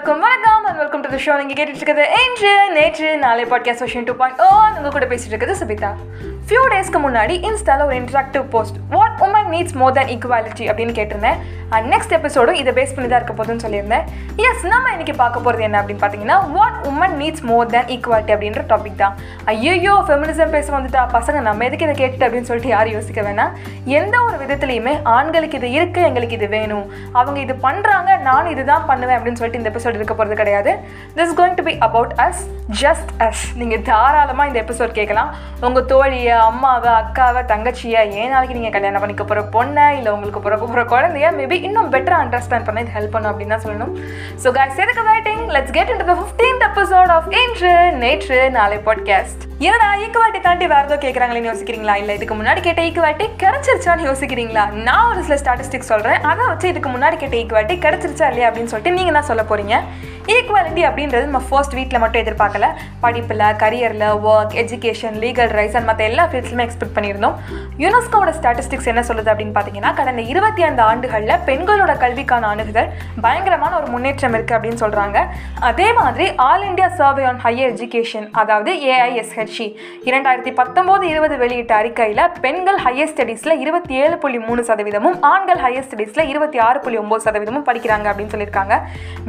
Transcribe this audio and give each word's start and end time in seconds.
எல்லாருக்கும் 0.00 0.28
வணக்கம். 0.28 0.64
And 0.64 0.76
welcome 0.76 1.00
to 1.00 1.08
the 1.08 1.16
show 1.16 1.44
நீங்கள் 1.44 1.56
கேட்டுட்டு 1.56 1.76
இருக்கிறது 1.76 2.04
Indru 2.24 2.72
Netru 2.72 3.18
Naalai 3.18 3.44
podcast 3.44 3.82
version 3.82 4.04
two 4.04 4.12
point 4.12 4.40
O 4.40 4.46
உங்கள் 4.76 4.90
கூட 4.90 5.06
பேசிட்டு 5.06 5.26
இருக்கிறது 5.26 5.64
சபிதா. 5.64 5.90
ஃபியூ 6.46 6.62
டேஸ்க்கு 6.72 7.00
முன்னாடி 7.06 7.34
இன்ஸ்டாவில் 7.48 7.84
ஒரு 7.84 7.96
interactive 7.96 8.44
post 8.50 8.76
what 8.90 9.18
woman 9.20 9.39
needs 9.54 9.76
more 9.80 9.94
than 9.98 10.10
equality 10.14 10.66
அப்படின்னு 10.70 10.94
கேட்டிருந்தேன். 10.98 11.38
அண்ட் 11.74 11.86
நெக்ஸ்ட் 11.92 12.14
எபிசோடும் 12.16 12.58
இதை 12.60 12.70
பேஸ் 12.78 12.94
பண்ணி 12.94 13.08
தான் 13.08 13.20
இருக்க 13.20 13.34
போதுன்னு 13.40 13.64
சொல்லியிருந்தேன். 13.64 14.04
எஸ் 14.46 14.64
நம்ம 14.72 14.90
இன்னைக்கு 14.94 15.14
பார்க்க 15.20 15.44
போகிறது 15.44 15.64
என்ன 15.66 15.76
அப்படின்னு 15.80 16.02
பார்த்தீங்கன்னா 16.04 16.38
what 16.54 16.78
woman 16.90 17.14
needs 17.20 17.44
more 17.50 17.68
than 17.74 17.90
equality 17.96 18.32
அப்படின்ற 18.36 18.62
டாபிக் 18.72 18.98
தான். 19.02 19.14
ஐயோ 19.52 19.94
ஃபெமினிசம் 20.08 20.54
பேச 20.56 20.66
வந்துட்டா 20.76 21.02
பசங்க 21.16 21.40
நம்ம 21.48 21.64
எதுக்கு 21.68 21.86
இதை 21.88 21.94
கேட்டுட்டு 22.00 22.26
அப்படின்னு 22.28 22.48
சொல்லிட்டு 22.50 22.72
யாரும் 22.74 22.96
யோசிக்க 22.96 23.20
வேணாம். 23.28 23.52
எந்த 23.98 24.14
ஒரு 24.26 24.36
விதத்துலையுமே 24.42 24.94
ஆண்களுக்கு 25.16 25.58
இது 25.60 25.70
இருக்குது 25.78 26.06
எங்களுக்கு 26.08 26.38
இது 26.40 26.48
வேணும். 26.56 26.86
அவங்க 27.18 27.38
இது 27.46 27.56
பண்ணுறாங்க 27.66 28.10
நானும் 28.28 28.52
இதுதான் 28.54 28.88
பண்ணுவேன் 28.90 29.16
அப்படின்னு 29.18 29.40
சொல்லிட்டு 29.40 29.62
இந்த 29.62 29.72
எபிசோட் 29.72 29.98
இருக்க 30.00 30.16
போகிறது 30.20 30.40
கிடையாது. 30.42 30.74
This 31.18 31.36
going 31.40 31.56
to 31.60 31.66
be 31.68 31.76
about 31.88 32.14
us 32.26 32.42
just 32.82 33.12
as 33.28 33.44
நீங்கள் 33.60 33.84
தாராளமாக 33.90 34.48
இந்த 34.50 34.60
எபிசோட் 34.64 34.98
கேட்கலாம். 34.98 35.30
உங்கள் 35.68 35.88
தோழியை 35.92 36.36
அம்மாவை 36.50 36.90
அக்காவை 37.00 37.44
தங்கச்சியை 37.54 38.02
ஏன் 38.20 38.32
நாளைக்கு 38.34 38.58
நீங்கள் 38.58 38.76
கல்யாணம் 38.76 39.02
பண்ணிக்க 39.04 39.24
போகிற 39.24 39.39
பொண்ணை 39.56 39.86
இல்லை 39.98 40.12
உங்களுக்கு 40.12 40.40
பிறக்க 40.40 40.64
போகிற 40.66 40.84
குழந்தைய 40.94 41.28
மேபி 41.38 41.58
இன்னும் 41.68 41.92
பெட்டராக 41.92 42.24
அண்டர்ஸ்டாண்ட் 42.24 42.64
பண்ண 42.64 42.80
இது 42.80 42.96
ஹெல்ப் 42.96 43.14
பண்ணும் 43.14 43.32
அப்படின்னு 43.32 43.54
தான் 43.56 43.66
சொல்லணும். 43.66 43.92
ஸோ 44.42 44.48
கைஸ் 44.58 44.82
எதுக்கு 44.86 45.04
waiting 45.10 45.44
let's 45.56 45.76
get 45.78 45.88
in 45.88 46.02
the 46.04 46.16
fifteenth 46.22 46.66
episode 46.70 47.12
of 47.16 47.30
இன்று 47.42 47.92
நேற்று 47.92 48.50
நாளை 48.50 48.78
பாட்காஸ்ட் 48.88 49.44
என்னடா 49.66 49.88
ஈக்குவாலிட்டி 50.04 50.40
தாண்டி 50.40 50.66
வேறு 50.66 50.86
ஏதோ 50.88 50.96
கேட்குறாங்களேன்னு 50.96 51.50
யோசிக்கிறீங்களா? 51.52 51.94
இல்லை 52.02 52.14
இதுக்கு 52.14 52.34
முன்னாடி 52.34 52.60
கேட்ட 52.66 52.82
ஈக்குவாலிட்டி 52.82 53.26
கிடச்சிருச்சான்னு 53.42 54.06
யோசிக்கிறீங்களா? 54.10 54.64
நான் 54.86 55.08
ஒரு 55.10 55.22
சில 55.22 55.36
ஸ்டாட்டிஸ்டிக்ஸ் 55.42 55.90
சொல்கிறேன் 55.92 56.22
அதை 56.22 56.46
வச்சு 56.46 56.68
இதுக்கு 56.68 56.88
முன்னாடி 56.88 57.16
கேட்ட 57.16 57.36
ஈக்குவாலிட்டி 57.36 57.76
கிடச்சிருச்சா 57.86 58.28
இல்லையா 58.28 58.48
அப்படின்னு 58.50 58.72
சொல்லிட்டு 58.72 58.96
நீங்கள் 58.96 59.12
என்ன 59.14 59.22
சொல்ல 59.22 59.42
போகிறீங்க 59.42 59.76
ஈக்குவாலிட்டி 60.32 60.82
அப்படின்றது 60.88 61.24
நம்ம 61.28 61.42
ஃபர்ஸ்ட் 61.48 61.74
வீட்டில் 61.78 62.00
மட்டும் 62.02 62.22
எதிர்பார்க்கல. 62.22 62.66
படிப்பில் 63.04 63.44
கரியரில் 63.62 64.06
work 64.32 64.54
education 64.62 65.16
legal 65.22 65.52
rights 65.58 65.76
and 65.78 65.88
மற்ற 65.90 66.02
எல்லா 66.10 66.24
ஃபீல்ட்ஸுமே 66.30 66.64
எக்ஸ்பெக்ட் 66.66 66.94
பண்ணியிருந்தோம். 66.96 67.36
யுனெஸ்கோட 67.82 68.30
ஸ்டாட்டிஸ்டிக்ஸ் 68.38 68.88
என்ன 68.92 69.02
சொல்லுது 69.10 69.30
அப்படின்னு 69.32 69.54
பார்த்தீங்கன்னா 69.58 69.92
கடந்த 70.00 70.22
இருபத்தி 70.32 70.64
ஐந்து 70.68 70.82
ஆண்டுகளில் 70.88 71.34
பெண்களோட 71.48 71.92
கல்விக்கான 72.02 72.48
அணுகுதல் 72.54 72.90
பயங்கரமான 73.26 73.72
ஒரு 73.80 73.88
முன்னேற்றம் 73.94 74.36
இருக்குது 74.36 74.56
அப்படின்னு 74.58 74.80
சொல்கிறாங்க 74.84 75.18
அதே 75.70 75.88
மாதிரி 76.00 76.26
all 76.48 76.66
India 76.70 76.88
survey 77.00 77.24
on 77.30 77.40
higher 77.46 77.72
education 77.74 78.28
அதாவது 78.42 78.70
ஏஐஎஸ்ஹெச்சி 78.92 79.66
இரண்டாயிரத்தி 80.10 80.54
பத்தொம்போது 80.60 81.04
இருபது 81.12 81.38
வெளியிட்ட 81.44 81.74
அறிக்கையில் 81.80 82.24
பெண்கள் 82.44 82.80
ஹையர் 82.86 83.10
ஸ்டடீஸில் 83.14 83.56
இருபத்தி 83.64 83.94
ஏழு 84.02 84.18
புள்ளி 84.24 84.40
மூணு 84.48 84.62
சதவீதமும் 84.70 85.18
ஆண்கள் 85.32 85.62
ஹையர் 85.64 85.88
ஸ்டடீஸில் 85.88 86.24
இருபத்தி 86.34 86.60
ஆறு 86.68 86.78
புள்ளி 86.84 86.98
ஒம்பது 87.04 87.24
சதவீதமும் 87.26 87.66
படிக்கிறாங்க 87.70 88.06
அப்படின்னு 88.12 88.34
சொல்லியிருக்காங்க. 88.36 88.74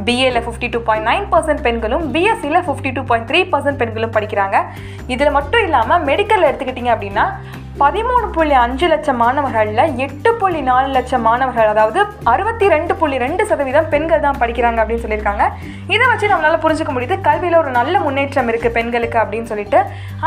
பிஏல 0.08 0.40
fifty 0.46 0.70
two 0.76 0.80
point 0.92 1.10
nine 1.12 1.30
percent 1.34 1.66
பெண்களும் 1.70 2.06
பிஎஸ்சியில் 2.16 2.66
fifty 2.68 2.92
two 2.98 3.04
point 3.12 3.30
three 3.32 3.42
percent 3.56 3.82
பெண்களும் 3.84 4.16
படிக்கிறாங்க. 4.18 4.58
இதில் 5.16 5.36
மட்டும் 5.40 5.66
இல்லாமல் 5.70 6.06
மெடிக்கலில் 6.12 6.50
எடுத்துக்கிட்டிங்க 6.52 6.94
அப்படின்னா 6.98 7.26
பதிமூணு 7.82 8.26
புள்ளி 8.36 8.56
அஞ்சு 8.64 8.88
லட்சம் 8.92 9.20
மாணவர்களில் 9.22 9.94
எட்டு 10.06 10.30
புள்ளி 10.40 10.60
நாலு 10.68 10.88
லட்சம் 10.96 11.24
மாணவர்கள் 11.28 11.70
அதாவது 11.74 12.00
அறுபத்தி 12.32 12.66
ரெண்டு 12.74 12.94
புள்ளி 13.00 13.18
ரெண்டு 13.24 13.44
சதவீதம் 13.50 13.88
பெண்கள் 13.94 14.24
தான் 14.26 14.40
படிக்கிறாங்க 14.42 14.82
அப்படின்னு 14.82 15.04
சொல்லியிருக்காங்க. 15.04 15.46
இதை 15.94 16.06
வச்சு 16.10 16.32
நம்மளால் 16.32 16.62
புரிஞ்சுக்க 16.66 16.92
முடியுது 16.96 17.18
கல்வியில் 17.28 17.60
ஒரு 17.62 17.72
நல்ல 17.78 18.02
முன்னேற்றம் 18.06 18.52
இருக்குது 18.52 18.76
பெண்களுக்கு 18.78 19.20
அப்படின்னு 19.22 19.52
சொல்லிட்டு. 19.52 19.80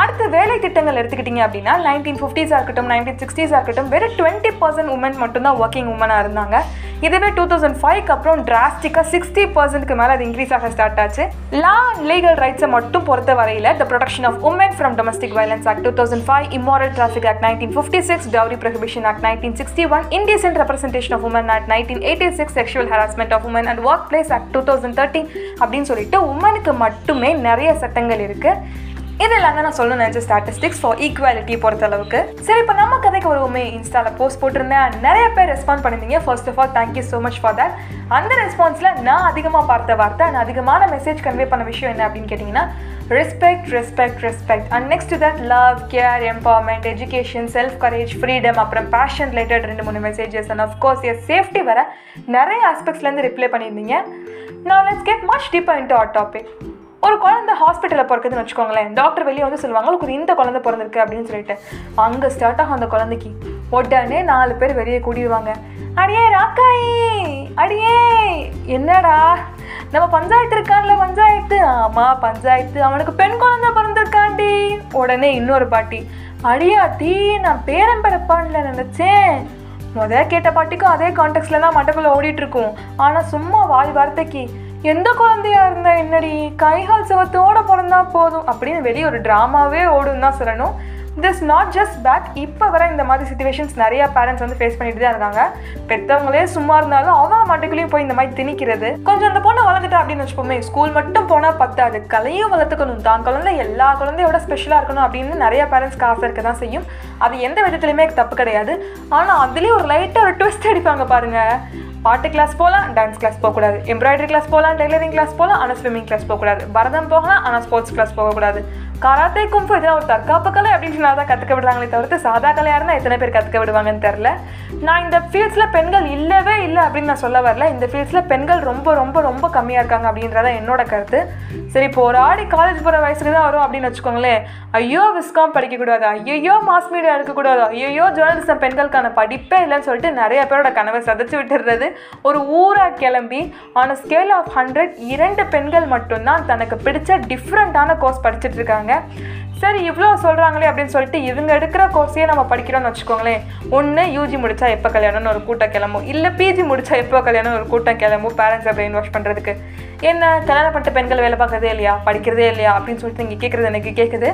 அடுத்து 0.03 0.27
வேலை 0.37 0.57
திட்டங்கள் 0.65 1.01
எடுத்துக்கிட்டிங்க 1.03 1.43
அப்படின்னா 1.47 1.75
நைன்டீன் 1.87 2.21
ஃபிஃப்டிஸாக 2.23 2.59
இருக்கட்டும் 2.61 2.91
நைன்டீன் 2.95 3.21
சிக்ஸ்டீஸாக 3.25 3.61
இருக்கட்டும் 3.61 3.93
வெறும் 3.95 4.17
டுவெண்ட்டி 4.21 4.53
பர்சன்ட் 4.63 4.93
உமன் 4.97 5.21
மட்டும்தான் 5.25 5.61
ஒர்க்கிங் 5.65 5.93
உமனாக 5.97 6.25
இருந்தாங்க. 6.25 6.57
இதுவே 7.03 7.29
டூ 7.29 7.45
தௌசண்ட் 7.47 7.79
ஃபைவ்க்கு 7.81 8.13
அப்புறம் 8.13 8.43
டிராஸ்டிக்காக 8.45 9.07
சிக்ஸ்டி 9.09 9.43
பர்சன்ட்க்கு 9.57 9.95
மேலே 9.95 10.13
அது 10.13 10.25
இன்க்ரீஸ் 10.25 10.53
ஆக 10.53 10.71
ஸ்டார்ட் 10.71 11.01
ஆச்சு. 11.01 11.25
லா 11.53 11.73
அண்ட் 11.89 12.05
லீகல் 12.07 12.35
ரைட்ஸை 12.35 12.67
மட்டும் 12.67 13.05
பொறுத்த 13.05 13.35
வரையில் 13.35 13.77
the 13.77 13.85
protection 13.85 14.27
of 14.27 14.39
women 14.43 14.75
from 14.79 14.95
domestic 15.01 15.35
violence 15.35 15.67
act 15.67 15.83
two 15.83 15.91
thousand 15.91 16.25
five 16.29 16.47
immoral 16.53 16.93
traffic 16.99 17.27
act 17.27 17.43
nineteen 17.43 17.75
fifty 17.77 18.01
six 18.01 18.31
dowry 18.31 18.57
prohibition 18.57 19.07
act 19.07 19.23
nineteen 19.23 19.57
sixty 19.57 19.87
one 19.91 20.07
Indian 20.11 20.57
representation 20.63 21.17
of 21.19 21.25
women 21.25 21.51
act 21.51 21.69
nineteen 21.69 22.03
eighty 22.03 22.31
six 22.31 22.55
sexual 22.55 22.89
harassment 22.89 23.33
of 23.33 23.47
women 23.51 23.67
and 23.67 23.81
work 23.81 24.09
place 24.09 24.33
act 24.33 24.51
two 24.51 24.61
thousand 24.61 24.99
thirteen 25.01 25.29
அப்படின்னு 25.61 25.83
சொல்லிட்டு 25.83 26.21
உமனுக்கு 26.33 26.73
மட்டுமே 26.73 27.35
நிறைய 27.35 27.75
சட்டங்கள் 27.75 28.21
இருக்குது 28.21 28.83
இதெல்லாம் 29.23 29.57
தான் 29.57 29.67
நான் 29.67 29.77
சொல்ல 29.79 29.97
நினைச்ச 29.99 30.21
ஸ்டாட்டிஸ்டிக்ஸ் 30.25 30.81
ஃபார் 30.83 31.01
ஈக்குவாலிட்டி 31.07 31.55
பொறுத்தளவுக்கு. 31.65 32.21
சரி 32.47 32.61
இப்போ 32.63 32.75
நம்ம 32.81 32.95
கதைக்கு 33.05 33.29
வருவோமே. 33.33 33.63
இன்ஸ்டால 33.77 34.11
போஸ்ட் 34.21 34.41
போட்டிருந்தேன். 34.41 34.97
நிறைய 35.05 35.27
பேர் 35.37 35.51
ரெஸ்பாண்ட் 35.53 35.83
பண்ணியிருந்தீங்க. 35.85 36.19
First 36.25 36.49
of 36.53 36.59
all 36.63 36.73
thank you 36.79 37.05
so 37.11 37.21
much 37.27 37.39
for 37.43 37.57
that 37.61 37.77
அந்த 38.17 38.33
ரெஸ்பான்ஸில் 38.43 38.99
நான் 39.09 39.29
அதிகமாக 39.31 39.65
பார்த்த 39.71 39.97
வார்த்தை 40.01 40.27
நான் 40.33 40.45
அதிகமான 40.47 40.89
மெசேஜ் 40.95 41.23
கன்வே 41.27 41.47
பண்ண 41.53 41.65
விஷயம் 41.71 41.93
என்ன 41.95 42.05
அப்படின்னு 42.09 42.31
கேட்டிங்கன்னா 42.33 42.65
respect 43.15 43.67
respect 43.77 44.21
respect 44.27 44.69
and 44.75 44.87
next 44.93 45.17
that 45.25 45.41
love 45.55 45.79
care 45.95 46.23
empowerment 46.35 46.87
education 46.95 47.49
self 47.57 47.79
courage 47.87 48.15
freedom 48.21 48.61
அப்புறம் 48.65 48.87
பேஷன் 48.99 49.33
ரிலேட்டட் 49.35 49.67
ரெண்டு 49.71 49.87
மூணு 49.89 50.03
messages 50.09 50.53
and 50.55 50.65
of course 50.69 51.05
yes 51.13 51.25
safety 51.33 51.65
வர 51.71 51.81
நிறைய 52.37 52.61
ஆஸ்பெக்ட்ஸ்லேருந்து 52.73 53.27
ரிப்ளை 53.31 53.51
பண்ணியிருந்தீங்க. 53.55 53.97
நான் 54.71 54.87
let's 54.89 55.09
get 55.11 55.27
much 55.33 55.51
deeper 55.57 55.81
into 55.83 55.99
our 56.03 56.15
topic 56.21 56.51
ஒரு 57.07 57.19
குழந்தை 57.19 57.55
ஹாஸ்பிட்டலில் 57.63 58.09
பிறக்குதுன்னு 58.11 58.43
வச்சுக்கோங்களேன். 58.43 58.93
டாக்டர் 58.93 59.25
வெளியே 59.25 59.43
வந்து 59.43 59.59
சொல்லுவாங்க 59.59 59.91
உங்களுக்கு 59.91 60.19
இந்த 60.21 60.35
குழந்தை 60.35 60.61
பிறந்திருக்கு 60.63 61.03
அப்படின்னு 61.03 61.29
சொல்லிட்டு. 61.31 61.59
அங்கே 61.95 62.29
ஸ்டார்ட் 62.29 62.61
ஆகும் 62.61 62.73
அந்த 62.73 62.87
குழந்தைக்கு. 62.87 63.31
உடனே 63.71 64.23
நாலு 64.23 64.55
பேர் 64.55 64.75
வெளியே 64.75 64.99
கூடிடுவாங்க. 64.99 65.53
அடியே 65.95 66.25
ராக்காயி! 66.29 66.95
அடியே! 67.55 67.99
என்னடா? 68.67 69.37
நம்ம 69.91 70.07
பஞ்சாயத்து 70.09 70.57
இருக்கான்ல 70.57 70.95
பஞ்சாயத்து? 70.99 71.65
ஆமாம் 71.65 72.21
பஞ்சாயத்து. 72.21 72.83
அவனுக்கு 72.83 73.13
பெண் 73.13 73.39
குழந்தை 73.39 73.71
பிறந்திருக்காண்டி. 73.71 74.51
உடனே 74.93 75.35
இன்னொரு 75.35 75.67
பாட்டி 75.67 76.01
அடியாத்தி 76.45 77.13
நான் 77.41 77.65
பேரம் 77.65 78.03
பிறப்பான்ல 78.05 78.59
நினச்சேன். 78.71 79.37
முத 79.97 80.27
கேட்ட 80.27 80.51
பாட்டிக்கும் 80.51 80.95
அதே 80.95 81.07
கான்டெக்ட்ல 81.07 81.61
தான் 81.61 81.75
மண்டபத்தில் 81.75 82.15
ஓடிட்டு 82.15 82.43
இருக்கும். 82.43 82.73
ஆனால் 82.97 83.31
சும்மா 83.35 83.65
வாய் 83.65 83.91
வார்த்தைக்கு 83.91 84.43
எந்த 84.93 85.09
குழந்தையா 85.13 85.61
இருந்தா 85.67 85.93
என்னடி? 85.97 86.33
கைகால் 86.57 87.07
சவத்தோட 87.11 87.59
பிறந்தா 87.69 88.01
போதும் 88.13 88.47
அப்படின்னு 88.47 88.81
வெளியே 88.81 89.05
ஒரு 89.05 89.21
ட்ராமாவே 89.21 89.83
ஓடும் 89.87 90.21
தான் 90.21 90.37
சொல்லணும். 90.39 90.75
திஸ் 91.23 91.43
நாட் 91.51 91.69
ஜஸ்ட் 91.77 91.99
பேக் 92.05 92.25
இப்போ 92.45 92.67
வர 92.75 92.87
இந்த 92.93 93.05
மாதிரி 93.09 93.25
சுச்சுவேஷன்ஸ் 93.29 93.75
நிறைய 93.83 94.03
பேரண்ட்ஸ் 94.15 94.43
வந்து 94.45 94.57
ஃபேஸ் 94.61 94.79
பண்ணிட்டு 94.79 95.03
தான் 95.03 95.13
இருக்காங்க. 95.15 95.43
பெற்றவங்களே 95.91 96.43
சும்மா 96.55 96.77
இருந்தாலும் 96.81 97.19
அவன் 97.19 97.51
மட்டுக்குள்ளேயும் 97.51 97.93
போய் 97.93 98.05
இந்த 98.07 98.17
மாதிரி 98.19 98.33
திணிக்கிறது. 98.39 98.89
கொஞ்சம் 99.09 99.29
அந்த 99.31 99.43
பொண்ணை 99.45 99.63
வளர்ந்துட்டா 99.69 100.01
அப்படின்னு 100.01 100.25
வச்சுப்போமே 100.25 100.57
ஸ்கூல் 100.69 100.97
மட்டும் 100.99 101.29
போனால் 101.33 101.61
பத்தாது. 101.63 102.01
கலையும் 102.15 102.53
வளர்த்துக்கணும் 102.55 103.07
தான். 103.09 103.25
குழந்தை 103.29 103.53
எல்லா 103.67 103.91
குழந்தையோட 104.03 104.41
ஸ்பெஷலாக 104.47 104.81
இருக்கணும் 104.81 105.07
அப்படின்னு 105.07 105.43
நிறைய 105.45 105.65
பேரண்ட்ஸ்க்கு 105.75 106.09
ஆசை 106.11 106.27
இருக்க 106.27 106.45
தான் 106.49 106.61
செய்யும். 106.65 106.89
அது 107.27 107.47
எந்த 107.49 107.61
விதத்துலையுமே 107.69 108.09
தப்பு 108.21 108.37
கிடையாது. 108.43 108.75
ஆனால் 109.21 109.41
அதுலேயும் 109.47 109.79
ஒரு 109.79 109.89
லைட்டாக 109.95 110.27
ஒரு 110.29 110.37
ட்விஸ்ட் 110.43 110.71
அடிப்பாங்க 110.73 111.07
பாருங்கள் 111.15 111.83
பாட்டு 112.07 112.29
கிளாஸ் 112.33 112.55
போகலாம் 112.61 112.89
டான்ஸ் 112.97 113.21
கிளாஸ் 113.21 113.39
போகக்கூடாது. 113.43 113.77
எம்ப்ராய்டரி 113.93 114.27
கிளாஸ் 114.31 114.49
போகலாம் 114.55 114.75
டெய்லரிங் 114.81 115.15
கிளாஸ் 115.15 115.31
போகலாம் 115.39 115.61
ஆனால் 115.63 115.79
ஸ்விம்மிங் 115.79 116.09
கிளாஸ் 116.09 116.27
போகக்கூடாது. 116.31 116.63
பரதம் 116.75 117.09
போகலாம் 117.13 117.41
ஆனால் 117.47 117.63
ஸ்போர்ட்ஸ் 117.67 117.95
கிளாஸ் 117.95 118.13
போகக்கூடாது. 118.19 118.61
கராத்தே 119.03 119.43
கும்ஃபு 119.45 119.77
இதெல்லாம் 119.77 119.99
ஒரு 119.99 120.07
தற்காப்பு 120.07 120.51
கலை 120.51 120.71
அப்படின்னு 120.73 120.97
சொன்னால் 120.97 121.17
தான் 121.17 121.29
கற்றுக்க 121.31 121.55
விடுறாங்களே 121.55 121.89
தவிர்த்து 121.89 122.17
சாதா 122.19 122.51
கலையாக 122.51 122.79
இருந்தால் 122.79 122.99
எத்தனை 122.99 123.17
பேர் 123.19 123.35
கற்றுக்க 123.35 123.59
விடுவாங்கன்னு 123.61 124.05
தெரில 124.05 124.31
நான் 124.87 125.05
இந்த 125.05 125.19
ஃபீல்ட்ஸில் 125.31 125.73
பெண்கள் 125.75 126.07
இல்லவே 126.15 126.55
இல்லை 126.67 126.81
அப்படின்னு 126.85 127.11
நான் 127.11 127.23
சொல்ல 127.25 127.39
வரல. 127.47 127.67
இந்த 127.75 127.87
ஃபீல்ட்ஸில் 127.91 128.27
பெண்கள் 128.31 128.61
ரொம்ப 128.71 128.89
ரொம்ப 129.01 129.19
ரொம்ப 129.27 129.47
கம்மியாக 129.57 129.83
இருக்காங்க 129.83 130.07
அப்படின்றத 130.11 130.49
என்னோட 130.61 130.83
கருத்து. 130.93 131.21
சரி 131.75 131.87
இப்போ 131.91 132.03
ஒரு 132.09 132.19
ஆடி 132.29 132.45
காலேஜ் 132.55 132.83
போகிற 132.87 132.99
வயசுக்கு 133.05 133.33
தான் 133.35 133.47
வரும் 133.47 133.65
அப்படின்னு 133.65 133.89
வச்சுக்கோங்களேன். 133.89 134.43
ஐயோ 134.81 135.05
விஸ்காம் 135.17 135.55
படிக்கக்கூடாது 135.57 136.07
ஐயோ 136.35 136.57
மாஸ் 136.69 136.91
மீடியா 136.95 137.15
இருக்கக்கூடாது 137.19 137.63
ஐயோ 137.69 138.07
ஜேர்னலிசம் 138.19 138.63
பெண்களுக்கான 138.65 139.13
படிப்பே 139.21 139.61
இல்லைன்னு 139.65 139.89
சொல்லிட்டு 139.89 140.13
நிறைய 140.23 140.43
பேரோட 140.51 140.73
கனவை 140.79 141.01
சதைச்சு 141.09 141.37
விட்டுறது 141.41 141.89
ஒரு 142.31 142.41
ஊராக 142.63 142.99
கிளம்பி 143.03 143.43
ஆன் 143.83 143.97
ஸ்கேல் 144.03 144.35
ஆஃப் 144.39 144.51
ஹண்ட்ரட் 144.59 144.95
இரண்டு 145.15 145.45
பெண்கள் 145.55 145.89
மட்டும்தான் 145.95 146.47
தனக்கு 146.53 146.79
பிடிச்ச 146.89 147.21
டிஃப்ரெண்ட்டான 147.33 147.97
கோர்ஸ் 148.05 148.25
படிச்சுட்டு 148.27 148.61
இருக்காங்க. 148.61 148.93
சரி 149.65 149.79
இவ்வளோ 149.91 150.09
சொல்கிறாங்களே 150.25 150.67
அப்படின்னு 150.71 150.93
சொல்லிட்டு 150.95 151.19
இவங்க 151.29 151.51
எடுக்கிற 151.59 151.83
கோர்ஸையே 151.95 152.25
நம்ம 152.31 152.43
படிக்கிறோம்னு 152.51 152.91
வச்சுக்கோங்களேன். 152.91 153.45
ஒன்று 153.77 154.03
யூஜி 154.17 154.37
முடித்தா 154.43 154.67
எப்போ 154.77 154.89
கல்யாணம்னு 154.97 155.31
ஒரு 155.33 155.41
கூட்டம் 155.47 155.73
கிளம்பும். 155.77 156.07
இல்லை 156.13 156.31
பிஜி 156.41 156.65
முடித்தா 156.71 156.97
எப்போ 157.05 157.23
கல்யாணம் 157.29 157.57
ஒரு 157.59 157.67
கூட்டம் 157.73 158.01
கிளம்பும் 158.03 158.37
பேரண்ட்ஸை 158.41 158.75
பிரெயின் 158.79 158.97
வாஷ் 158.99 159.15
பண்ணுறதுக்கு 159.17 159.55
என்ன 160.11 160.25
கல்யாணம் 160.49 160.73
பண்ணிட்டு 160.73 160.95
பெண்கள் 160.97 161.23
வேலை 161.25 161.37
பார்க்கறதே 161.41 161.69
இல்லையா? 161.75 161.93
படிக்கிறதே 162.07 162.47
இல்லையா? 162.53 162.71
அப்படின்னு 162.79 163.01
சொல்லிட்டு 163.03 163.25
நீங்கள் 163.25 163.41
கேட்குறது 163.43 163.69
எனக்கு 163.71 163.91
கேட்குது 164.01 164.29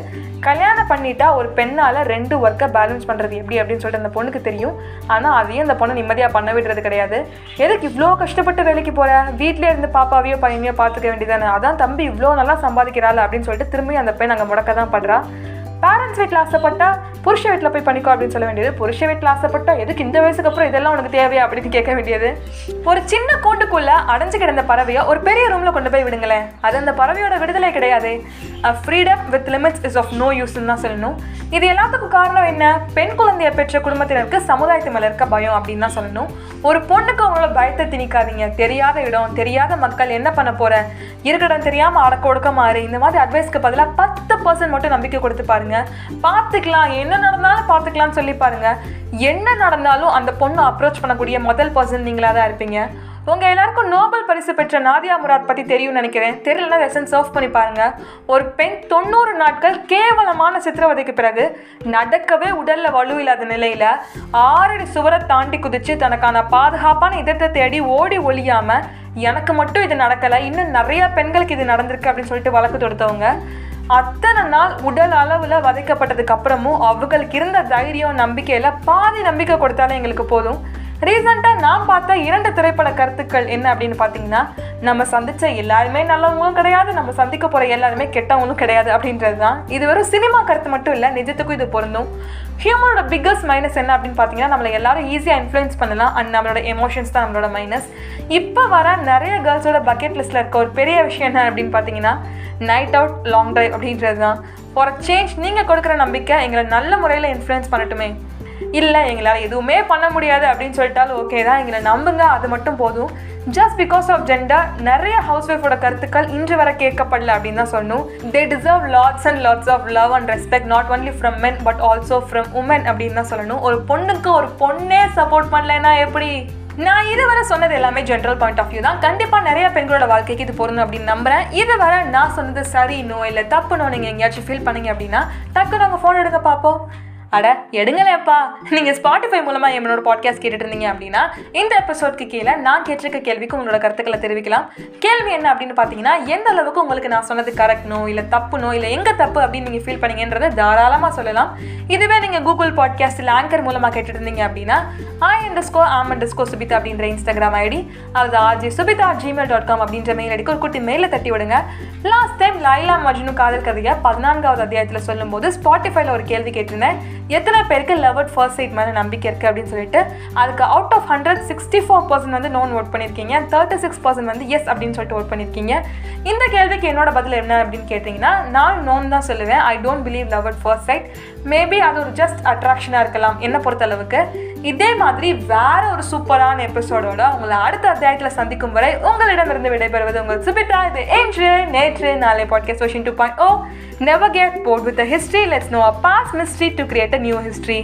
கல்யாணம் 0.46 0.88
பண்ணிட்டா 0.92 1.26
ஒரு 1.38 1.48
பெண்ணால் 1.58 1.98
ரெண்டு 2.12 2.34
ஒர்க்கை 2.44 2.66
பேலன்ஸ் 2.76 3.06
பண்ணுறது 3.10 3.34
எப்படி 3.40 3.58
அப்படின்னு 3.60 3.82
சொல்லிட்டு 3.82 4.02
அந்த 4.02 4.12
பொண்ணுக்கு 4.16 4.40
தெரியும். 4.48 4.74
ஆனால் 5.14 5.36
அதையும் 5.40 5.64
அந்த 5.66 5.76
பொண்ணை 5.80 5.94
நிம்மதியாக 6.00 6.34
பண்ண 6.36 6.50
விடுறது 6.56 6.82
கிடையாது. 6.86 7.18
எதுக்கு 7.64 7.86
இவ்வளோ 7.90 8.08
கஷ்டப்பட்டு 8.22 8.64
வேலைக்கு 8.68 8.94
போகிற 9.00 9.20
வீட்டிலே 9.42 9.70
இருந்து 9.72 9.90
பாப்பாவையோ 9.98 10.38
பையனையோ 10.46 10.74
பார்த்துக்க 10.80 11.06
வேண்டியதானே 11.12 11.48
அதான் 11.56 11.80
தம்பி 11.84 12.04
இவ்வளோ 12.10 12.32
நல்லா 12.40 12.56
சம்பாதிக்கிறாள் 12.66 13.22
அப்படின்னு 13.26 13.48
சொல்லிட்டு 13.48 13.72
திரும்பி 13.74 14.00
அந்த 14.02 14.14
பெண் 14.22 14.34
அங்கே 14.36 14.48
முடக்க 14.52 14.74
தான் 14.80 14.92
tá? 15.22 15.59
பேரண்ட்ஸ் 15.84 16.20
வீட்டில் 16.20 16.40
ஆசைப்பட்டா 16.42 16.88
புருஷ 17.24 17.42
வீட்டில் 17.50 17.72
போய் 17.72 17.84
பண்ணிக்கோ 17.86 18.10
அப்படின்னு 18.12 18.34
சொல்ல 18.34 18.46
வேண்டியது. 18.48 18.70
புருஷ 18.80 19.00
வீட்டில் 19.08 19.30
ஆசைப்பட்டா 19.32 19.72
எதுக்கு 19.82 20.04
இந்த 20.06 20.18
வயசுக்கு 20.22 20.50
அப்புறம் 20.50 20.70
இதெல்லாம் 20.70 20.94
உனக்கு 20.94 21.16
தேவையா 21.16 21.42
அப்படின்னு 21.44 21.74
கேட்க 21.76 21.90
வேண்டியது. 21.98 22.28
ஒரு 22.90 23.00
சின்ன 23.12 23.30
கூண்டுக்குள்ள 23.44 23.90
அடைஞ்சு 24.12 24.36
கிடந்த 24.42 24.62
பறவையை 24.70 25.02
ஒரு 25.10 25.20
பெரிய 25.28 25.44
ரூம்ல 25.52 25.72
கொண்டு 25.76 25.92
போய் 25.94 26.06
விடுங்களேன். 26.06 26.46
அது 26.66 26.76
அந்த 26.82 26.94
பறவையோட 27.00 27.34
விடுதலை 27.42 27.70
கிடையாது. 27.76 28.12
Freedom 28.84 29.22
with 29.34 29.50
limits 29.54 29.84
is 29.88 29.98
of 30.02 30.14
no 30.22 30.28
யூஸ்ன்னு 30.40 30.70
தான் 30.72 30.82
சொல்லணும். 30.86 31.16
இது 31.56 31.64
எல்லாத்துக்கும் 31.72 32.14
காரணம் 32.18 32.48
என்ன? 32.52 32.64
பெண் 32.96 33.14
குழந்தையை 33.20 33.52
பெற்ற 33.58 33.76
குடும்பத்தினருக்கு 33.86 34.38
சமுதாயத்து 34.50 34.90
மேல 34.96 35.08
இருக்க 35.10 35.24
பயம் 35.34 35.56
அப்படின்னு 35.58 35.84
தான் 35.86 35.96
சொல்லணும். 35.98 36.28
ஒரு 36.68 36.78
பொண்ணுக்கு 36.90 37.22
அவங்களோட 37.26 37.50
பயத்தை 37.58 37.84
திணிக்காதீங்க. 37.94 38.46
தெரியாத 38.60 38.96
இடம் 39.08 39.36
தெரியாத 39.40 39.76
மக்கள் 39.84 40.16
என்ன 40.18 40.28
பண்ண 40.38 40.50
போற? 40.60 40.74
இருக்கிற 41.28 41.48
இடம் 41.50 41.66
தெரியாம 41.68 42.00
அடக்க 42.06 42.30
ஒடுக்க 42.32 42.50
மாறு. 42.60 42.80
இந்த 42.88 42.98
மாதிரி 43.04 43.18
அட்வைஸ்க்கு 43.24 43.64
பதிலாக 43.66 43.96
பத்து 44.00 44.34
பர்சன்ட் 44.44 44.74
மட்டும் 44.74 44.94
நம்பிக்கை 44.96 45.20
கொடுத்து 45.20 45.44
பாருங்க. 45.52 45.69
பார்த்துக்கலாம். 46.24 46.96
என்ன 47.02 47.20
நடந்தாலும் 47.26 47.70
பார்த்துக்கலாம்னு 47.70 48.18
சொல்லி 48.18 48.34
பாருங்க. 48.44 48.70
என்ன 49.28 49.54
நடந்தாலும் 49.64 50.16
அந்த 50.16 50.32
பொண்ணை 50.40 50.64
அப்ரோச் 50.70 51.04
பண்ணக்கூடிய 51.04 51.38
முதல் 51.50 51.72
பர்சன் 51.78 52.08
நீங்களா 52.08 52.32
தான் 52.32 52.50
இருப்பீங்க. 52.50 52.80
உங்க 53.30 53.44
எல்லாருக்கும் 53.52 53.90
நோபல் 53.94 54.26
பரிசு 54.28 54.52
பெற்ற 54.58 54.76
நாதியா 54.86 55.14
முராத் 55.22 55.48
பற்றி 55.48 55.62
தெரியும்னு 55.72 55.98
நினைக்கிறேன். 56.00 56.36
தெரியலனா 56.46 56.76
லெசன் 56.82 57.08
சர்வ் 57.10 57.34
பண்ணி 57.34 57.48
பாருங்க. 57.56 57.82
ஒரு 58.32 58.44
பெண் 58.58 58.78
தொண்ணூறு 58.92 59.32
நாட்கள் 59.42 59.76
கேவலமான 59.92 60.60
சித்திரவதைக்கு 60.66 61.14
பிறகு 61.18 61.44
நடக்கவே 61.96 62.48
உடல்ல 62.60 62.90
வலு 62.96 63.16
இல்லாத 63.22 63.44
நிலையில 63.52 63.84
ஆறடி 64.46 64.86
சுவரை 64.96 65.18
தாண்டி 65.32 65.58
குதிச்சு 65.66 65.94
தனக்கான 66.04 66.44
பாதுகாப்பான 66.56 67.18
இதத்தை 67.22 67.48
தேடி 67.58 67.80
ஓடி 67.98 68.18
ஒழியாமல் 68.30 68.86
எனக்கு 69.28 69.52
மட்டும் 69.60 69.84
இது 69.86 69.94
நடக்கலை. 70.04 70.40
இன்னும் 70.48 70.74
நிறைய 70.78 71.02
பெண்களுக்கு 71.18 71.56
இது 71.58 71.72
நடந்திருக்கு 71.72 72.10
அப்படின்னு 72.10 72.32
சொல்லிட்டு 72.32 72.56
வழக்கு 72.58 72.78
தொடுத்தவங்க. 72.78 73.28
அத்தனை 73.98 74.42
நாள் 74.54 74.72
உடல் 74.88 75.14
அளவில் 75.20 75.54
வதைக்கப்பட்டதுக்கு 75.64 76.34
அப்புறமும் 76.34 76.82
அவங்களுக்கு 76.88 77.36
இருந்த 77.38 77.60
தைரியம் 77.72 78.20
நம்பிக்கையில் 78.22 78.76
பாதி 78.88 79.20
நம்பிக்கை 79.28 79.56
கொடுத்தாலே 79.58 79.96
எங்களுக்கு 79.98 80.26
போதும். 80.32 80.58
ரீசெண்டாக 81.06 81.60
நான் 81.64 81.86
பார்த்த 81.90 82.16
இரண்டு 82.26 82.48
திரைப்பட 82.56 82.88
கருத்துக்கள் 82.98 83.46
என்ன 83.54 83.66
அப்படின்னு 83.72 83.96
பார்த்தீங்கன்னா 84.00 84.40
நம்ம 84.88 85.04
சந்தித்த 85.12 85.48
எல்லாருமே 85.62 86.00
நல்லவங்களும் 86.10 86.58
கிடையாது 86.58 86.90
நம்ம 86.98 87.12
சந்திக்க 87.20 87.44
போகிற 87.46 87.68
எல்லாருமே 87.76 88.06
கெட்டவங்களும் 88.16 88.58
கிடையாது 88.62 88.90
அப்படின்றது 88.96 89.38
தான் 89.44 89.58
இது 89.76 89.84
வெறும் 89.90 90.10
சினிமா 90.14 90.40
கருத்து 90.48 90.70
மட்டும் 90.74 90.94
இல்லை 90.96 91.08
நிஜத்துக்கும் 91.18 91.56
இது 91.58 91.66
பொருந்தும். 91.76 92.08
ஹியூமனோட 92.64 93.02
பிக்கஸ்ட் 93.12 93.46
மைனஸ் 93.50 93.78
என்ன 93.82 93.94
அப்படின்னு 93.96 94.18
பார்த்தீங்கன்னா 94.18 94.52
நம்மளை 94.54 94.72
எல்லாரும் 94.78 95.06
ஈஸியாக 95.14 95.40
இன்ஃப்ளூயன்ஸ் 95.42 95.78
பண்ணலாம் 95.82 96.14
அண்ட் 96.20 96.32
நம்மளோட 96.36 96.62
எமோஷன்ஸ் 96.74 97.12
தான் 97.14 97.24
நம்மளோட 97.26 97.48
மைனஸ் 97.56 97.86
இப்போ 98.38 98.64
வர 98.76 98.96
நிறைய 99.10 99.34
கேர்ள்ஸோட 99.46 99.80
பக்கெட் 99.90 100.18
லிஸ்ட்டில் 100.20 100.40
இருக்க 100.42 100.64
ஒரு 100.64 100.72
பெரிய 100.80 100.98
விஷயம் 101.08 101.28
என்ன 101.30 101.46
அப்படின்னு 101.50 101.74
பார்த்தீங்கன்னா 101.76 102.14
நைட் 102.70 102.96
அவுட் 103.00 103.30
லாங் 103.34 103.54
ட்ரைவ் 103.56 103.72
அப்படின்றது 103.76 104.20
தான் 104.26 104.40
ஃபார் 104.74 104.92
சேஞ்ச் 105.08 105.32
நீங்கள் 105.44 105.68
கொடுக்குற 105.70 105.96
நம்பிக்கை 106.04 106.38
எங்களை 106.48 106.64
நல்ல 106.76 106.98
முறையில் 107.04 107.32
இன்ஃப்ளூயன்ஸ் 107.34 107.72
பண்ணட்டுமே. 107.72 108.10
இல்லை 108.78 109.00
எங்களால் 109.10 109.44
எதுவுமே 109.46 109.76
பண்ண 109.90 110.06
முடியாது 110.14 110.44
அப்படின்னு 110.50 110.78
சொல்லிட்டாலும் 110.78 111.18
ஓகே 111.22 111.38
தான். 111.46 111.60
எங்களை 111.62 111.80
நம்புங்க 111.88 112.24
அது 112.36 112.46
மட்டும் 112.52 112.78
போதும். 112.82 113.10
ஜஸ்ட் 113.56 113.76
பிகாஸ் 113.80 114.08
ஆஃப் 114.14 114.24
ஜெண்டர் 114.30 114.66
நிறைய 114.88 115.16
ஹவுஸ் 115.28 115.48
ஒய்ஃபோட 115.52 115.76
கருத்துக்கள் 115.84 116.28
இன்று 116.36 116.56
வரை 116.60 116.72
கேட்கப்படல 116.82 117.34
அப்படின்னு 117.36 117.60
தான் 117.62 117.72
சொல்லணும். 117.74 118.04
They 118.34 118.42
deserve 118.52 118.86
lots 118.96 119.26
and 119.30 119.42
lots 119.46 119.70
of 119.74 119.88
love 119.98 120.14
and 120.18 120.30
respect 120.34 120.70
not 120.74 120.92
only 120.96 121.14
from 121.18 121.38
men 121.46 121.58
but 121.68 121.82
also 121.90 122.18
from 122.30 122.50
women 122.62 122.86
அப்படின்னு 122.92 123.18
தான் 123.20 123.30
சொல்லணும். 123.32 123.62
ஒரு 123.68 123.78
பொண்ணுக்கு 123.90 124.30
ஒரு 124.38 124.50
பொண்ணே 124.62 125.02
சப்போர்ட் 125.18 125.52
பண்ணலைன்னா 125.56 125.94
எப்படி? 126.06 126.30
நான் 126.86 127.10
இதுவரை 127.12 127.42
சொன்னது 127.52 127.74
எல்லாமே 127.78 128.00
ஜென்ரல் 128.10 128.40
பாயிண்ட் 128.40 128.60
ஆஃப் 128.62 128.70
வியூ 128.72 128.82
தான். 128.88 129.00
கண்டிப்பாக 129.06 129.46
நிறைய 129.50 129.66
பெண்களோட 129.76 130.06
வாழ்க்கைக்கு 130.14 130.44
இது 130.46 130.54
பொருந்தும் 130.60 130.84
அப்படின்னு 130.86 131.12
நம்புறேன். 131.14 131.44
இதுவரை 131.62 131.98
நான் 132.16 132.34
சொன்னது 132.38 132.62
சரினோ 132.74 133.20
இல்லை 133.30 133.44
தப்புனோ 133.54 133.86
நீங்கள் 133.94 134.12
எங்கேயாச்சும் 134.14 134.48
ஃபீல் 134.48 134.66
பண்ணீங்க 134.68 134.90
அப்படின்னா 134.94 135.22
டக்குனு 135.56 135.86
அவங்க 135.86 136.00
ஃபோன் 136.02 136.20
எடுக்க 136.24 136.40
பார்ப்போம். 136.50 136.80
அட 137.36 137.48
எடுங்களேப்பா 137.80 138.36
நீங்கள் 138.76 138.96
ஸ்பாட்டிஃபை 138.98 139.40
மூலமாக 139.48 139.76
என்னோட 139.78 140.00
பாட்காஸ்ட் 140.06 140.42
கேட்டுட்டு 140.42 140.64
இருந்தீங்க 140.64 140.86
அப்படின்னா 140.92 141.20
இந்த 141.60 141.72
எபிசோட்க்கு 141.82 142.24
கீழே 142.32 142.52
நான் 142.66 142.86
கேட்டிருக்க 142.86 143.18
கேள்விக்கு 143.28 143.56
உங்களோட 143.58 143.78
கருத்துக்களை 143.82 144.18
தெரிவிக்கலாம். 144.24 144.64
கேள்வி 145.04 145.30
என்ன 145.36 145.46
அப்படின்னு 145.52 145.76
பார்த்தீங்கன்னா 145.80 146.14
எந்த 146.34 146.48
அளவுக்கு 146.54 146.82
உங்களுக்கு 146.84 147.12
நான் 147.14 147.28
சொன்னது 147.28 147.52
கரெக்ட்னோ 147.60 148.00
இல்லை 148.12 148.24
தப்புனோ 148.34 148.70
இல்லை 148.78 148.90
எங்கே 148.96 149.12
தப்பு 149.22 149.40
அப்படின்னு 149.44 149.68
நீங்கள் 149.68 149.84
ஃபீல் 149.84 150.02
பண்ணீங்கன்றதை 150.04 150.48
தாராளமாக 150.60 151.12
சொல்லலாம். 151.18 151.52
இதுவே 151.96 152.16
நீங்கள் 152.24 152.44
கூகுள் 152.48 152.74
பாட்காஸ்ட் 152.80 153.22
இல்லை 153.22 153.34
ஆங்கர் 153.38 153.64
மூலமாக 153.68 153.92
கேட்டுட்டு 153.96 154.20
இருந்தீங்க 154.20 154.44
அப்படின்னா 154.48 154.78
ஐ 155.30 155.36
அண்டர் 155.46 155.66
ஸ்கோ 155.68 155.84
ஆம் 155.98 156.10
அண்டர் 156.14 156.32
ஸ்கோ 156.32 156.44
சுபிதா 156.50 156.76
அப்படின்ற 156.80 157.06
இன்ஸ்டாகிராம் 157.12 157.56
ஐடி 157.62 157.80
அது 158.20 158.36
RG 158.48 158.68
Subitha 158.80 159.08
Gmail 159.22 159.50
dot 159.54 159.68
com 159.70 159.84
அப்படின்ற 159.86 160.14
மெயில் 160.20 160.34
ஐடிக்கு 160.34 160.54
ஒரு 160.56 160.62
குட்டி 160.66 160.82
மெயிலில் 160.90 161.12
தட்டி 161.14 161.32
விடுங்க. 161.36 161.56
லாஸ்ட் 162.10 162.38
டைம் 162.42 162.58
லைலா 162.66 162.98
மஜ்னு 163.06 163.34
காதல் 163.40 163.66
கதையை 163.70 163.94
பதினான்காவது 164.08 164.64
அத்தியாயத்தில் 164.66 165.06
சொல்லும்போது 165.08 165.48
ஸ்பாட்டிஃபைல 165.58 166.14
ஒரு 166.18 166.26
கேள்வி 166.32 166.52
கேட்டிருந்தேன். 166.58 167.00
எத்தனை 167.36 167.58
பேருக்கு 167.70 167.94
லவ் 168.04 168.18
அட் 168.22 168.32
ஃபர்ஸ்ட் 168.34 168.58
சைட் 168.58 168.76
மேலே 168.78 168.92
நம்பிக்கை 168.98 169.26
இருக்குது 169.30 169.48
அப்படின்னு 169.50 169.72
சொல்லிட்டு 169.74 170.00
அதுக்கு 170.40 170.64
out 170.76 170.94
of 170.96 171.08
hundred 171.12 171.42
sixty 171.50 171.80
four 171.86 172.06
percent 172.10 172.36
வந்து 172.38 172.50
நோன் 172.58 172.74
ஓட் 172.78 172.90
பண்ணியிருக்கீங்க 172.92 173.34
தேர்ட்டி 173.54 173.78
சிக்ஸ் 173.84 174.00
பர்சன்ட் 174.04 174.30
வந்து 174.32 174.46
எஸ் 174.56 174.68
அப்படின்னு 174.72 174.96
சொல்லிட்டு 174.98 175.18
ஓட் 175.18 175.30
பண்ணியிருக்கீங்க 175.32 175.74
இந்த 176.30 176.44
கேள்விக்கு 176.56 176.88
என்னோட 176.92 177.10
பதில் 177.18 177.40
என்ன 177.42 177.58
அப்படின்னு 177.64 177.88
கேட்டிங்கன்னா 177.92 178.32
நான் 178.56 178.80
நோன் 178.90 179.12
தான் 179.14 179.26
சொல்லுவேன். 179.30 179.62
I 179.72 179.74
don't 179.86 180.06
believe 180.08 180.28
love 180.36 180.48
at 180.50 180.60
first 180.64 180.88
sight 180.90 181.06
maybe 181.52 181.78
அது 181.88 181.98
ஒரு 182.04 182.12
ஜஸ்ட் 182.20 182.40
அட்ராக்ஷனாக 182.52 183.04
இருக்கலாம். 183.04 183.36
என்னை 183.46 183.60
பொறுத்தளவுக்கு. 183.66 184.20
இதே 184.62 184.88
மாதிரி 184.94 185.28
வேற 185.50 185.82
ஒரு 185.92 186.02
சூப்பரான 186.10 186.64
எபிசோடோட 186.66 187.22
உங்களை 187.34 187.56
அடுத்த 187.58 187.86
அத்தியாயத்தில் 187.88 188.36
சந்திக்கும் 188.38 188.72
வரை 188.72 188.90
உங்களிடமிருந்து 189.02 189.72
விடைபெறுவது 189.72 190.20
உங்கள் 190.20 190.42
சுபிட்டா 190.42 190.80
இது 190.88 191.04
இன்று 191.18 191.50
நேற்று 191.70 192.10
நாளை 192.16 192.44
podcast 192.44 192.84
version 192.84 193.06
two 193.06 193.14
point 193.14 193.40
O 193.40 193.48
never 194.00 194.34
get 194.36 194.58
bored 194.62 194.86
with 194.90 195.02
history 195.14 195.44
let's 195.46 195.72
know 195.76 195.82
a 195.84 195.94
past 196.02 196.34
mystery 196.36 196.70
to 196.74 196.86
create 196.92 197.16
a 197.16 197.22
new 197.26 197.38
history 197.48 197.80